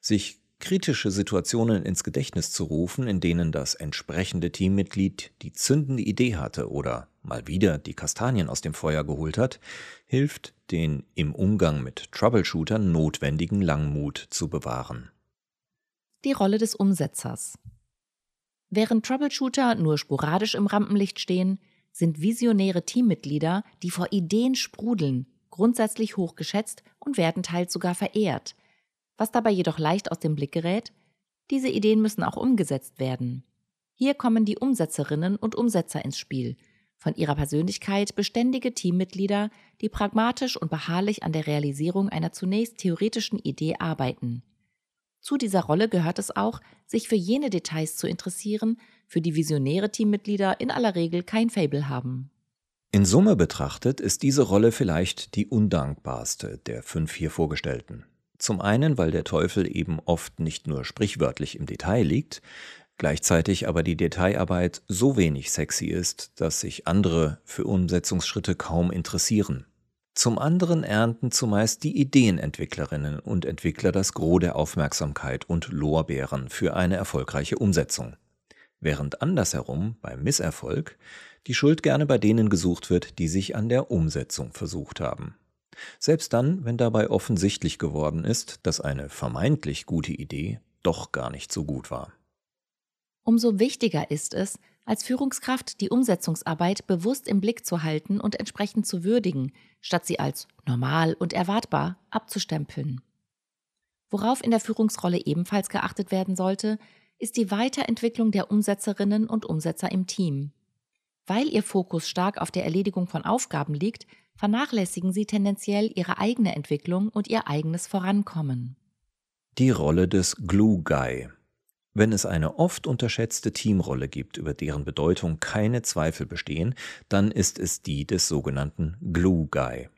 Sich 0.00 0.40
kritische 0.62 1.10
Situationen 1.10 1.84
ins 1.84 2.04
Gedächtnis 2.04 2.52
zu 2.52 2.64
rufen, 2.64 3.08
in 3.08 3.20
denen 3.20 3.50
das 3.50 3.74
entsprechende 3.74 4.52
Teammitglied 4.52 5.32
die 5.42 5.52
zündende 5.52 6.04
Idee 6.04 6.36
hatte 6.36 6.70
oder 6.70 7.08
mal 7.22 7.46
wieder 7.48 7.78
die 7.78 7.94
Kastanien 7.94 8.48
aus 8.48 8.60
dem 8.60 8.72
Feuer 8.72 9.02
geholt 9.02 9.38
hat, 9.38 9.58
hilft, 10.06 10.54
den 10.70 11.04
im 11.14 11.34
Umgang 11.34 11.82
mit 11.82 12.12
Troubleshootern 12.12 12.92
notwendigen 12.92 13.60
Langmut 13.60 14.28
zu 14.30 14.48
bewahren. 14.48 15.10
Die 16.24 16.32
Rolle 16.32 16.58
des 16.58 16.76
Umsetzers. 16.76 17.58
Während 18.74 19.04
Troubleshooter 19.04 19.74
nur 19.74 19.98
sporadisch 19.98 20.54
im 20.54 20.66
Rampenlicht 20.66 21.20
stehen, 21.20 21.58
sind 21.92 22.22
visionäre 22.22 22.86
Teammitglieder, 22.86 23.64
die 23.82 23.90
vor 23.90 24.06
Ideen 24.12 24.54
sprudeln, 24.54 25.26
grundsätzlich 25.50 26.16
hochgeschätzt 26.16 26.82
und 26.98 27.18
werden 27.18 27.42
teils 27.42 27.70
sogar 27.70 27.94
verehrt. 27.94 28.56
Was 29.18 29.30
dabei 29.30 29.50
jedoch 29.50 29.78
leicht 29.78 30.10
aus 30.10 30.20
dem 30.20 30.36
Blick 30.36 30.52
gerät, 30.52 30.94
diese 31.50 31.68
Ideen 31.68 32.00
müssen 32.00 32.22
auch 32.22 32.38
umgesetzt 32.38 32.98
werden. 32.98 33.44
Hier 33.92 34.14
kommen 34.14 34.46
die 34.46 34.56
Umsetzerinnen 34.56 35.36
und 35.36 35.54
Umsetzer 35.54 36.02
ins 36.02 36.16
Spiel, 36.16 36.56
von 36.96 37.14
ihrer 37.14 37.34
Persönlichkeit 37.34 38.14
beständige 38.14 38.72
Teammitglieder, 38.72 39.50
die 39.82 39.90
pragmatisch 39.90 40.56
und 40.56 40.70
beharrlich 40.70 41.24
an 41.24 41.32
der 41.32 41.46
Realisierung 41.46 42.08
einer 42.08 42.32
zunächst 42.32 42.78
theoretischen 42.78 43.38
Idee 43.38 43.74
arbeiten. 43.78 44.42
Zu 45.22 45.36
dieser 45.36 45.60
Rolle 45.62 45.88
gehört 45.88 46.18
es 46.18 46.34
auch, 46.34 46.60
sich 46.84 47.08
für 47.08 47.14
jene 47.14 47.48
Details 47.48 47.96
zu 47.96 48.08
interessieren, 48.08 48.78
für 49.06 49.20
die 49.20 49.36
visionäre 49.36 49.90
Teammitglieder 49.90 50.60
in 50.60 50.72
aller 50.72 50.96
Regel 50.96 51.22
kein 51.22 51.48
Fable 51.48 51.88
haben. 51.88 52.30
In 52.90 53.04
Summe 53.04 53.36
betrachtet 53.36 54.00
ist 54.00 54.22
diese 54.22 54.42
Rolle 54.42 54.72
vielleicht 54.72 55.36
die 55.36 55.46
undankbarste 55.46 56.58
der 56.66 56.82
fünf 56.82 57.14
hier 57.14 57.30
vorgestellten. 57.30 58.04
Zum 58.36 58.60
einen, 58.60 58.98
weil 58.98 59.12
der 59.12 59.22
Teufel 59.22 59.74
eben 59.74 60.00
oft 60.04 60.40
nicht 60.40 60.66
nur 60.66 60.84
sprichwörtlich 60.84 61.56
im 61.56 61.66
Detail 61.66 62.02
liegt, 62.02 62.42
gleichzeitig 62.98 63.68
aber 63.68 63.84
die 63.84 63.96
Detailarbeit 63.96 64.82
so 64.88 65.16
wenig 65.16 65.52
sexy 65.52 65.86
ist, 65.86 66.40
dass 66.40 66.60
sich 66.60 66.88
andere 66.88 67.40
für 67.44 67.64
Umsetzungsschritte 67.64 68.56
kaum 68.56 68.90
interessieren. 68.90 69.66
Zum 70.14 70.38
anderen 70.38 70.84
ernten 70.84 71.30
zumeist 71.30 71.84
die 71.84 71.98
Ideenentwicklerinnen 71.98 73.18
und 73.18 73.46
Entwickler 73.46 73.92
das 73.92 74.12
Gros 74.12 74.40
der 74.40 74.56
Aufmerksamkeit 74.56 75.48
und 75.48 75.68
Lorbeeren 75.68 76.50
für 76.50 76.74
eine 76.76 76.96
erfolgreiche 76.96 77.56
Umsetzung. 77.56 78.16
Während 78.78 79.22
andersherum 79.22 79.96
beim 80.02 80.22
Misserfolg 80.22 80.98
die 81.46 81.54
Schuld 81.54 81.82
gerne 81.82 82.04
bei 82.04 82.18
denen 82.18 82.50
gesucht 82.50 82.90
wird, 82.90 83.18
die 83.18 83.28
sich 83.28 83.56
an 83.56 83.68
der 83.68 83.90
Umsetzung 83.90 84.52
versucht 84.52 85.00
haben. 85.00 85.36
Selbst 85.98 86.32
dann, 86.32 86.64
wenn 86.64 86.76
dabei 86.76 87.08
offensichtlich 87.08 87.78
geworden 87.78 88.24
ist, 88.24 88.60
dass 88.64 88.80
eine 88.80 89.08
vermeintlich 89.08 89.86
gute 89.86 90.12
Idee 90.12 90.60
doch 90.82 91.12
gar 91.12 91.30
nicht 91.30 91.52
so 91.52 91.64
gut 91.64 91.90
war. 91.90 92.12
Umso 93.24 93.58
wichtiger 93.58 94.10
ist 94.10 94.34
es, 94.34 94.58
als 94.84 95.04
Führungskraft 95.04 95.80
die 95.80 95.90
Umsetzungsarbeit 95.90 96.86
bewusst 96.86 97.28
im 97.28 97.40
Blick 97.40 97.64
zu 97.64 97.82
halten 97.82 98.20
und 98.20 98.38
entsprechend 98.38 98.86
zu 98.86 99.04
würdigen, 99.04 99.52
statt 99.80 100.06
sie 100.06 100.18
als 100.18 100.48
normal 100.66 101.14
und 101.14 101.32
erwartbar 101.32 101.98
abzustempeln. 102.10 103.00
Worauf 104.10 104.44
in 104.44 104.50
der 104.50 104.60
Führungsrolle 104.60 105.24
ebenfalls 105.24 105.68
geachtet 105.68 106.10
werden 106.10 106.36
sollte, 106.36 106.78
ist 107.18 107.36
die 107.36 107.50
Weiterentwicklung 107.50 108.30
der 108.32 108.50
Umsetzerinnen 108.50 109.28
und 109.28 109.46
Umsetzer 109.46 109.90
im 109.92 110.06
Team. 110.06 110.52
Weil 111.26 111.48
ihr 111.48 111.62
Fokus 111.62 112.08
stark 112.08 112.38
auf 112.38 112.50
der 112.50 112.64
Erledigung 112.64 113.06
von 113.06 113.24
Aufgaben 113.24 113.74
liegt, 113.74 114.06
vernachlässigen 114.34 115.12
sie 115.12 115.24
tendenziell 115.24 115.90
ihre 115.94 116.18
eigene 116.18 116.54
Entwicklung 116.56 117.08
und 117.08 117.28
ihr 117.28 117.48
eigenes 117.48 117.86
Vorankommen. 117.86 118.76
Die 119.58 119.70
Rolle 119.70 120.08
des 120.08 120.36
Glue 120.46 120.82
Guy. 120.82 121.28
Wenn 121.94 122.12
es 122.12 122.24
eine 122.24 122.58
oft 122.58 122.86
unterschätzte 122.86 123.52
Teamrolle 123.52 124.08
gibt, 124.08 124.38
über 124.38 124.54
deren 124.54 124.84
Bedeutung 124.84 125.40
keine 125.40 125.82
Zweifel 125.82 126.26
bestehen, 126.26 126.74
dann 127.08 127.30
ist 127.30 127.58
es 127.58 127.82
die 127.82 128.06
des 128.06 128.28
sogenannten 128.28 128.96
Glue 129.12 129.46
Guy. 129.50 129.88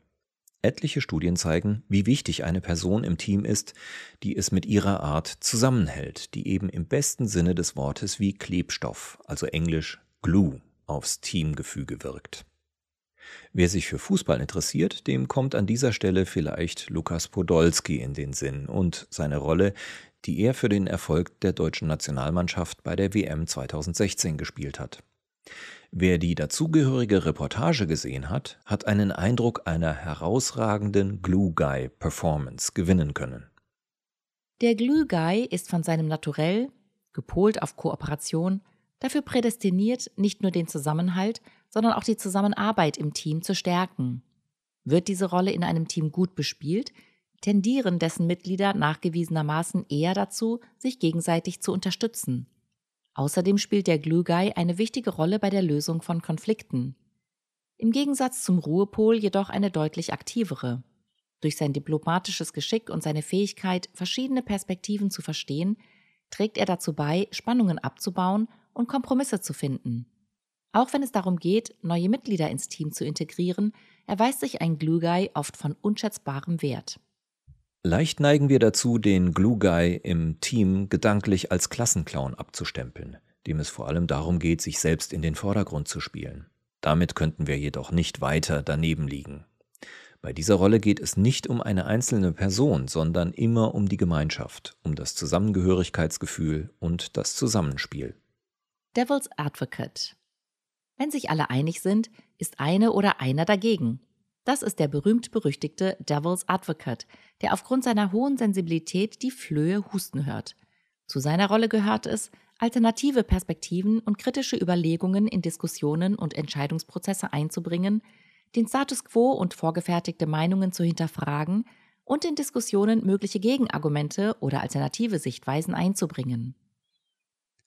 Etliche 0.61 0.99
Studien 0.99 1.37
zeigen, 1.37 1.83
wie 1.87 2.05
wichtig 2.05 2.43
eine 2.43 2.59
Person 2.59 3.03
im 3.03 3.17
Team 3.17 3.45
ist, 3.45 3.75
die 4.23 4.35
es 4.35 4.51
mit 4.51 4.65
ihrer 4.65 5.01
Art 5.01 5.27
zusammenhält, 5.27 6.33
die 6.33 6.47
eben 6.47 6.69
im 6.69 6.87
besten 6.87 7.27
Sinne 7.27 7.55
des 7.55 7.77
Wortes 7.77 8.19
wie 8.19 8.33
Klebstoff, 8.33 9.19
also 9.25 9.45
englisch 9.45 10.01
Glue, 10.21 10.61
aufs 10.87 11.21
Teamgefüge 11.21 12.03
wirkt. 12.03 12.45
Wer 13.53 13.69
sich 13.69 13.87
für 13.87 13.99
Fußball 13.99 14.41
interessiert, 14.41 15.07
dem 15.07 15.27
kommt 15.27 15.55
an 15.55 15.65
dieser 15.65 15.93
Stelle 15.93 16.25
vielleicht 16.25 16.89
Lukas 16.89 17.27
Podolski 17.27 17.97
in 17.97 18.13
den 18.13 18.33
Sinn 18.33 18.67
und 18.67 19.07
seine 19.09 19.37
Rolle, 19.37 19.73
die 20.25 20.39
er 20.39 20.53
für 20.53 20.69
den 20.69 20.87
Erfolg 20.87 21.39
der 21.41 21.53
deutschen 21.53 21.87
Nationalmannschaft 21.87 22.83
bei 22.83 22.95
der 22.95 23.13
WM 23.13 23.47
2016 23.47 24.37
gespielt 24.37 24.79
hat. 24.79 25.03
Wer 25.91 26.17
die 26.17 26.35
dazugehörige 26.35 27.25
Reportage 27.25 27.87
gesehen 27.87 28.29
hat, 28.29 28.59
hat 28.65 28.87
einen 28.87 29.11
Eindruck 29.11 29.61
einer 29.65 29.93
herausragenden 29.93 31.21
Glue 31.21 31.53
Guy 31.53 31.89
Performance 31.89 32.71
gewinnen 32.73 33.13
können. 33.13 33.45
Der 34.61 34.75
Glue 34.75 35.05
Guy 35.05 35.45
ist 35.45 35.69
von 35.69 35.83
seinem 35.83 36.07
Naturell, 36.07 36.69
gepolt 37.13 37.61
auf 37.61 37.75
Kooperation, 37.75 38.61
dafür 38.99 39.21
prädestiniert, 39.21 40.11
nicht 40.15 40.41
nur 40.41 40.51
den 40.51 40.67
Zusammenhalt, 40.67 41.41
sondern 41.69 41.93
auch 41.93 42.03
die 42.03 42.17
Zusammenarbeit 42.17 42.97
im 42.97 43.13
Team 43.13 43.41
zu 43.41 43.53
stärken. 43.53 44.23
Wird 44.83 45.07
diese 45.07 45.25
Rolle 45.25 45.51
in 45.51 45.63
einem 45.63 45.87
Team 45.87 46.11
gut 46.11 46.35
bespielt, 46.35 46.91
tendieren 47.45 47.99
dessen 47.99 48.25
Mitglieder 48.25 48.73
nachgewiesenermaßen 48.73 49.85
eher 49.87 50.15
dazu, 50.15 50.61
sich 50.79 50.97
gegenseitig 50.97 51.61
zu 51.61 51.71
unterstützen. 51.73 52.47
Außerdem 53.13 53.59
spielt 53.59 53.85
der 53.85 53.99
Glue 53.99 54.25
eine 54.55 54.79
wichtige 54.79 55.11
Rolle 55.11 55.37
bei 55.37 55.51
der 55.51 55.61
Lösung 55.61 56.01
von 56.01 56.23
Konflikten. 56.23 56.95
Im 57.77 57.91
Gegensatz 57.91 58.43
zum 58.43 58.57
Ruhepol 58.57 59.15
jedoch 59.15 59.49
eine 59.49 59.69
deutlich 59.69 60.11
aktivere. 60.11 60.83
Durch 61.39 61.55
sein 61.55 61.71
diplomatisches 61.71 62.51
Geschick 62.51 62.89
und 62.89 63.03
seine 63.03 63.21
Fähigkeit, 63.21 63.89
verschiedene 63.93 64.41
Perspektiven 64.41 65.11
zu 65.11 65.21
verstehen, 65.21 65.77
trägt 66.31 66.57
er 66.57 66.65
dazu 66.65 66.93
bei, 66.93 67.27
Spannungen 67.29 67.77
abzubauen 67.77 68.47
und 68.73 68.87
Kompromisse 68.87 69.39
zu 69.39 69.53
finden. 69.53 70.07
Auch 70.71 70.93
wenn 70.93 71.03
es 71.03 71.11
darum 71.11 71.37
geht, 71.37 71.75
neue 71.83 72.09
Mitglieder 72.09 72.49
ins 72.49 72.69
Team 72.69 72.91
zu 72.91 73.05
integrieren, 73.05 73.71
erweist 74.07 74.39
sich 74.39 74.61
ein 74.61 74.79
Glue 74.79 75.29
oft 75.35 75.55
von 75.55 75.73
unschätzbarem 75.83 76.63
Wert. 76.63 76.99
Leicht 77.85 78.19
neigen 78.19 78.49
wir 78.49 78.57
dazu, 78.57 78.97
den 78.97 79.31
Glue 79.31 79.59
Guy 79.59 79.99
im 80.01 80.39
Team 80.39 80.89
gedanklich 80.89 81.51
als 81.51 81.69
Klassenclown 81.69 82.33
abzustempeln, 82.33 83.17
dem 83.45 83.59
es 83.59 83.69
vor 83.69 83.87
allem 83.87 84.07
darum 84.07 84.39
geht, 84.39 84.59
sich 84.59 84.79
selbst 84.79 85.13
in 85.13 85.21
den 85.21 85.35
Vordergrund 85.35 85.87
zu 85.87 85.99
spielen. 85.99 86.47
Damit 86.81 87.13
könnten 87.13 87.45
wir 87.45 87.59
jedoch 87.59 87.91
nicht 87.91 88.21
weiter 88.21 88.63
daneben 88.63 89.07
liegen. 89.07 89.45
Bei 90.23 90.33
dieser 90.33 90.55
Rolle 90.55 90.79
geht 90.79 90.99
es 90.99 91.15
nicht 91.15 91.45
um 91.45 91.61
eine 91.61 91.85
einzelne 91.85 92.31
Person, 92.31 92.87
sondern 92.87 93.33
immer 93.33 93.75
um 93.75 93.87
die 93.87 93.97
Gemeinschaft, 93.97 94.75
um 94.81 94.95
das 94.95 95.13
Zusammengehörigkeitsgefühl 95.13 96.73
und 96.79 97.17
das 97.17 97.35
Zusammenspiel. 97.35 98.15
Devil's 98.95 99.29
Advocate 99.37 100.15
wenn 100.97 101.11
sich 101.11 101.29
alle 101.29 101.49
einig 101.49 101.81
sind, 101.81 102.09
ist 102.37 102.59
eine 102.59 102.93
oder 102.93 103.19
einer 103.19 103.45
dagegen. 103.45 103.99
Das 104.45 104.61
ist 104.61 104.79
der 104.79 104.87
berühmt-berüchtigte 104.87 105.97
Devil's 105.99 106.47
Advocate, 106.47 107.07
der 107.41 107.51
aufgrund 107.51 107.83
seiner 107.83 108.11
hohen 108.11 108.37
Sensibilität 108.37 109.21
die 109.23 109.31
Flöhe 109.31 109.83
husten 109.91 110.25
hört. 110.25 110.55
Zu 111.07 111.19
seiner 111.19 111.47
Rolle 111.49 111.67
gehört 111.67 112.05
es, 112.05 112.31
alternative 112.59 113.23
Perspektiven 113.23 113.99
und 113.99 114.17
kritische 114.17 114.55
Überlegungen 114.55 115.27
in 115.27 115.41
Diskussionen 115.41 116.15
und 116.15 116.35
Entscheidungsprozesse 116.35 117.33
einzubringen, 117.33 118.01
den 118.55 118.67
Status 118.67 119.03
quo 119.03 119.31
und 119.31 119.55
vorgefertigte 119.55 120.27
Meinungen 120.27 120.71
zu 120.71 120.83
hinterfragen 120.83 121.65
und 122.03 122.23
in 122.23 122.35
Diskussionen 122.35 123.03
mögliche 123.03 123.39
Gegenargumente 123.39 124.37
oder 124.39 124.61
alternative 124.61 125.17
Sichtweisen 125.17 125.73
einzubringen. 125.73 126.55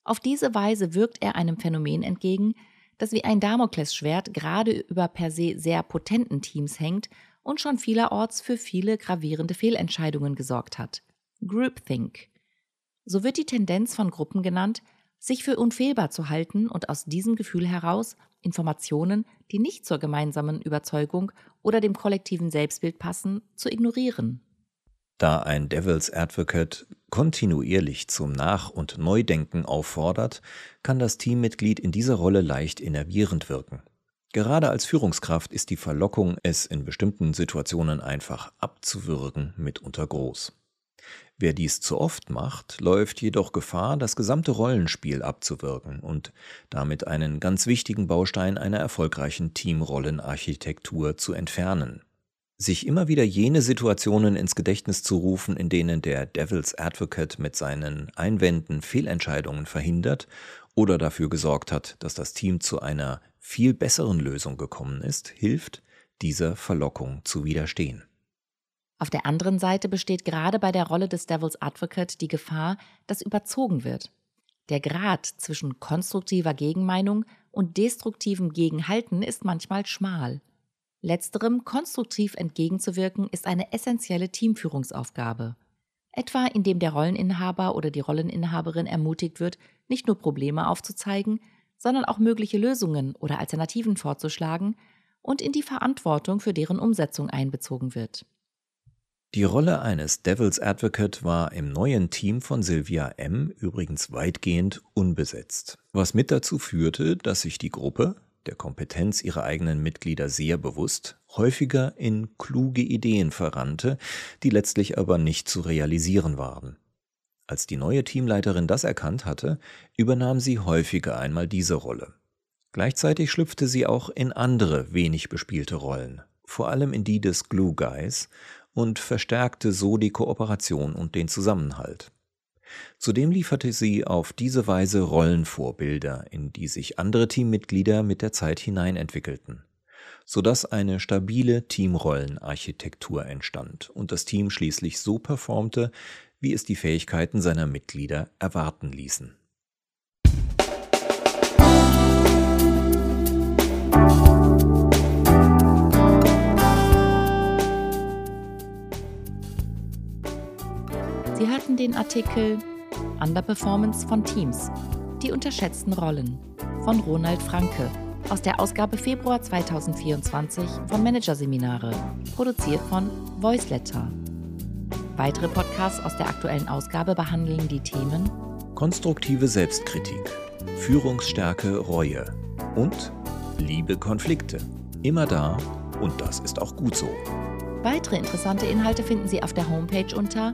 Auf 0.05 0.21
diese 0.21 0.55
Weise 0.55 0.93
wirkt 0.95 1.21
er 1.21 1.35
einem 1.35 1.57
Phänomen 1.57 2.03
entgegen, 2.03 2.55
das 2.99 3.11
wie 3.11 3.23
ein 3.23 3.39
Damoklesschwert 3.39 4.33
gerade 4.33 4.71
über 4.71 5.07
per 5.07 5.31
se 5.31 5.55
sehr 5.57 5.81
potenten 5.81 6.41
Teams 6.41 6.79
hängt 6.79 7.09
und 7.41 7.59
schon 7.59 7.79
vielerorts 7.79 8.41
für 8.41 8.57
viele 8.57 8.97
gravierende 8.97 9.55
Fehlentscheidungen 9.55 10.35
gesorgt 10.35 10.77
hat. 10.77 11.01
Groupthink. 11.45 12.27
So 13.05 13.23
wird 13.23 13.37
die 13.37 13.45
Tendenz 13.45 13.95
von 13.95 14.11
Gruppen 14.11 14.43
genannt, 14.43 14.83
sich 15.17 15.43
für 15.43 15.57
unfehlbar 15.57 16.11
zu 16.11 16.29
halten 16.29 16.67
und 16.67 16.89
aus 16.89 17.05
diesem 17.05 17.35
Gefühl 17.35 17.65
heraus 17.65 18.15
Informationen, 18.41 19.25
die 19.51 19.59
nicht 19.59 19.85
zur 19.85 19.97
gemeinsamen 19.97 20.61
Überzeugung 20.61 21.31
oder 21.61 21.81
dem 21.81 21.93
kollektiven 21.93 22.51
Selbstbild 22.51 22.99
passen, 22.99 23.41
zu 23.55 23.69
ignorieren. 23.69 24.41
Da 25.19 25.41
ein 25.41 25.67
Devil's 25.67 26.09
Advocate 26.09 26.87
kontinuierlich 27.09 28.07
zum 28.07 28.31
Nach- 28.31 28.69
und 28.69 28.97
Neudenken 28.97 29.65
auffordert, 29.65 30.41
kann 30.81 30.97
das 30.97 31.17
Teammitglied 31.17 31.77
in 31.77 31.91
dieser 31.91 32.15
Rolle 32.15 32.39
leicht 32.39 32.79
innervierend 32.79 33.49
wirken. 33.49 33.81
Gerade 34.31 34.69
als 34.69 34.85
Führungskraft 34.85 35.51
ist 35.51 35.71
die 35.71 35.75
Verlockung, 35.75 36.37
es 36.43 36.65
in 36.65 36.85
bestimmten 36.85 37.33
Situationen 37.33 37.99
einfach 37.99 38.53
abzuwürgen, 38.59 39.53
mitunter 39.57 40.07
groß. 40.07 40.53
Wer 41.37 41.51
dies 41.51 41.81
zu 41.81 41.99
oft 41.99 42.29
macht, 42.29 42.79
läuft 42.79 43.21
jedoch 43.21 43.51
Gefahr, 43.51 43.97
das 43.97 44.15
gesamte 44.15 44.51
Rollenspiel 44.51 45.21
abzuwirken 45.21 45.99
und 45.99 46.31
damit 46.69 47.07
einen 47.07 47.41
ganz 47.41 47.67
wichtigen 47.67 48.07
Baustein 48.07 48.57
einer 48.57 48.77
erfolgreichen 48.77 49.53
Teamrollenarchitektur 49.53 51.17
zu 51.17 51.33
entfernen. 51.33 52.03
Sich 52.61 52.85
immer 52.85 53.07
wieder 53.07 53.23
jene 53.23 53.61
Situationen 53.61 54.35
ins 54.35 54.53
Gedächtnis 54.53 55.01
zu 55.01 55.15
rufen, 55.15 55.55
in 55.55 55.69
denen 55.69 56.01
der 56.01 56.25
Devil's 56.25 56.77
Advocate 56.77 57.39
mit 57.39 57.55
seinen 57.55 58.11
Einwänden 58.17 58.81
Fehlentscheidungen 58.81 59.65
verhindert 59.65 60.27
oder 60.75 60.97
dafür 60.97 61.29
gesorgt 61.29 61.71
hat, 61.71 61.95
dass 61.99 62.15
das 62.15 62.33
Team 62.33 62.59
zu 62.59 62.81
einer 62.81 63.21
viel 63.39 63.73
besseren 63.73 64.19
Lösung 64.19 64.57
gekommen 64.57 65.01
ist, 65.01 65.29
hilft, 65.29 65.81
dieser 66.21 66.57
Verlockung 66.57 67.21
zu 67.23 67.45
widerstehen. 67.45 68.03
Auf 68.97 69.09
der 69.09 69.25
anderen 69.25 69.57
Seite 69.59 69.87
besteht 69.87 70.25
gerade 70.25 70.59
bei 70.59 70.73
der 70.73 70.85
Rolle 70.85 71.07
des 71.07 71.27
Devil's 71.27 71.61
Advocate 71.61 72.19
die 72.19 72.27
Gefahr, 72.27 72.77
dass 73.07 73.21
überzogen 73.21 73.85
wird. 73.85 74.11
Der 74.67 74.81
Grad 74.81 75.25
zwischen 75.25 75.79
konstruktiver 75.79 76.53
Gegenmeinung 76.53 77.23
und 77.51 77.77
destruktivem 77.77 78.51
Gegenhalten 78.51 79.23
ist 79.23 79.45
manchmal 79.45 79.85
schmal. 79.85 80.41
Letzterem 81.01 81.63
konstruktiv 81.63 82.35
entgegenzuwirken 82.35 83.29
ist 83.31 83.47
eine 83.47 83.71
essentielle 83.71 84.29
Teamführungsaufgabe. 84.29 85.55
Etwa 86.11 86.45
indem 86.47 86.79
der 86.79 86.91
Rolleninhaber 86.91 87.75
oder 87.75 87.91
die 87.91 88.01
Rolleninhaberin 88.01 88.85
ermutigt 88.85 89.39
wird, 89.39 89.57
nicht 89.87 90.07
nur 90.07 90.17
Probleme 90.17 90.67
aufzuzeigen, 90.67 91.39
sondern 91.77 92.03
auch 92.03 92.17
mögliche 92.19 92.57
Lösungen 92.57 93.15
oder 93.15 93.39
Alternativen 93.39 93.95
vorzuschlagen 93.95 94.75
und 95.21 95.41
in 95.41 95.51
die 95.51 95.63
Verantwortung 95.63 96.39
für 96.39 96.53
deren 96.53 96.79
Umsetzung 96.79 97.29
einbezogen 97.29 97.95
wird. 97.95 98.25
Die 99.35 99.43
Rolle 99.43 99.81
eines 99.81 100.23
Devil's 100.23 100.59
Advocate 100.59 101.23
war 101.23 101.53
im 101.53 101.71
neuen 101.71 102.09
Team 102.09 102.41
von 102.41 102.63
Sylvia 102.63 103.09
M. 103.17 103.53
übrigens 103.57 104.11
weitgehend 104.11 104.81
unbesetzt, 104.95 105.77
was 105.93 106.15
mit 106.15 106.31
dazu 106.31 106.57
führte, 106.57 107.15
dass 107.15 107.41
sich 107.41 107.59
die 107.59 107.69
Gruppe, 107.69 108.15
der 108.45 108.55
Kompetenz 108.55 109.23
ihrer 109.23 109.43
eigenen 109.43 109.81
Mitglieder 109.81 110.29
sehr 110.29 110.57
bewusst, 110.57 111.19
häufiger 111.35 111.93
in 111.97 112.37
kluge 112.37 112.81
Ideen 112.81 113.31
verrannte, 113.31 113.97
die 114.43 114.49
letztlich 114.49 114.97
aber 114.97 115.17
nicht 115.17 115.49
zu 115.49 115.61
realisieren 115.61 116.37
waren. 116.37 116.77
Als 117.47 117.65
die 117.65 117.77
neue 117.77 118.03
Teamleiterin 118.03 118.67
das 118.67 118.83
erkannt 118.83 119.25
hatte, 119.25 119.59
übernahm 119.97 120.39
sie 120.39 120.59
häufiger 120.59 121.19
einmal 121.19 121.47
diese 121.47 121.73
Rolle. 121.73 122.13
Gleichzeitig 122.71 123.31
schlüpfte 123.31 123.67
sie 123.67 123.87
auch 123.87 124.09
in 124.09 124.31
andere 124.31 124.93
wenig 124.93 125.29
bespielte 125.29 125.75
Rollen, 125.75 126.21
vor 126.45 126.69
allem 126.69 126.93
in 126.93 127.03
die 127.03 127.19
des 127.19 127.49
Glue 127.49 127.73
Guys 127.73 128.29
und 128.73 128.99
verstärkte 128.99 129.71
so 129.71 129.97
die 129.97 130.11
Kooperation 130.11 130.93
und 130.93 131.15
den 131.15 131.27
Zusammenhalt. 131.27 132.11
Zudem 132.97 133.31
lieferte 133.31 133.71
sie 133.73 134.05
auf 134.05 134.33
diese 134.33 134.67
Weise 134.67 135.01
Rollenvorbilder, 135.01 136.25
in 136.31 136.51
die 136.53 136.67
sich 136.67 136.99
andere 136.99 137.27
Teammitglieder 137.27 138.03
mit 138.03 138.21
der 138.21 138.31
Zeit 138.31 138.59
hineinentwickelten, 138.59 139.63
sodass 140.25 140.65
eine 140.65 140.99
stabile 140.99 141.67
Teamrollenarchitektur 141.67 143.25
entstand 143.25 143.89
und 143.89 144.11
das 144.11 144.25
Team 144.25 144.49
schließlich 144.49 144.99
so 144.99 145.19
performte, 145.19 145.91
wie 146.39 146.53
es 146.53 146.63
die 146.63 146.75
Fähigkeiten 146.75 147.41
seiner 147.41 147.67
Mitglieder 147.67 148.29
erwarten 148.39 148.91
ließen. 148.91 149.35
Sie 161.39 161.47
hörten 161.47 161.77
den 161.77 161.95
Artikel 161.95 162.57
Underperformance 163.21 164.05
von 164.05 164.25
Teams. 164.25 164.69
Die 165.23 165.31
unterschätzten 165.31 165.93
Rollen 165.93 166.37
von 166.83 166.99
Ronald 166.99 167.41
Franke 167.41 167.89
aus 168.27 168.41
der 168.41 168.59
Ausgabe 168.59 168.97
Februar 168.97 169.41
2024 169.41 170.65
von 170.87 171.01
Managerseminare, 171.01 171.91
produziert 172.35 172.81
von 172.89 173.09
Voiceletter. 173.39 174.11
Weitere 175.15 175.47
Podcasts 175.47 176.03
aus 176.03 176.17
der 176.17 176.27
aktuellen 176.27 176.67
Ausgabe 176.67 177.15
behandeln 177.15 177.69
die 177.69 177.79
Themen 177.79 178.29
Konstruktive 178.75 179.47
Selbstkritik, 179.47 180.29
Führungsstärke, 180.79 181.77
Reue 181.77 182.25
und 182.75 183.13
Liebe 183.57 183.95
Konflikte. 183.95 184.57
Immer 185.03 185.25
da 185.25 185.57
und 186.01 186.19
das 186.19 186.41
ist 186.41 186.61
auch 186.61 186.75
gut 186.75 186.97
so. 186.97 187.07
Weitere 187.81 188.17
interessante 188.17 188.65
Inhalte 188.65 189.03
finden 189.03 189.29
Sie 189.29 189.41
auf 189.41 189.53
der 189.53 189.69
Homepage 189.69 190.13
unter 190.13 190.53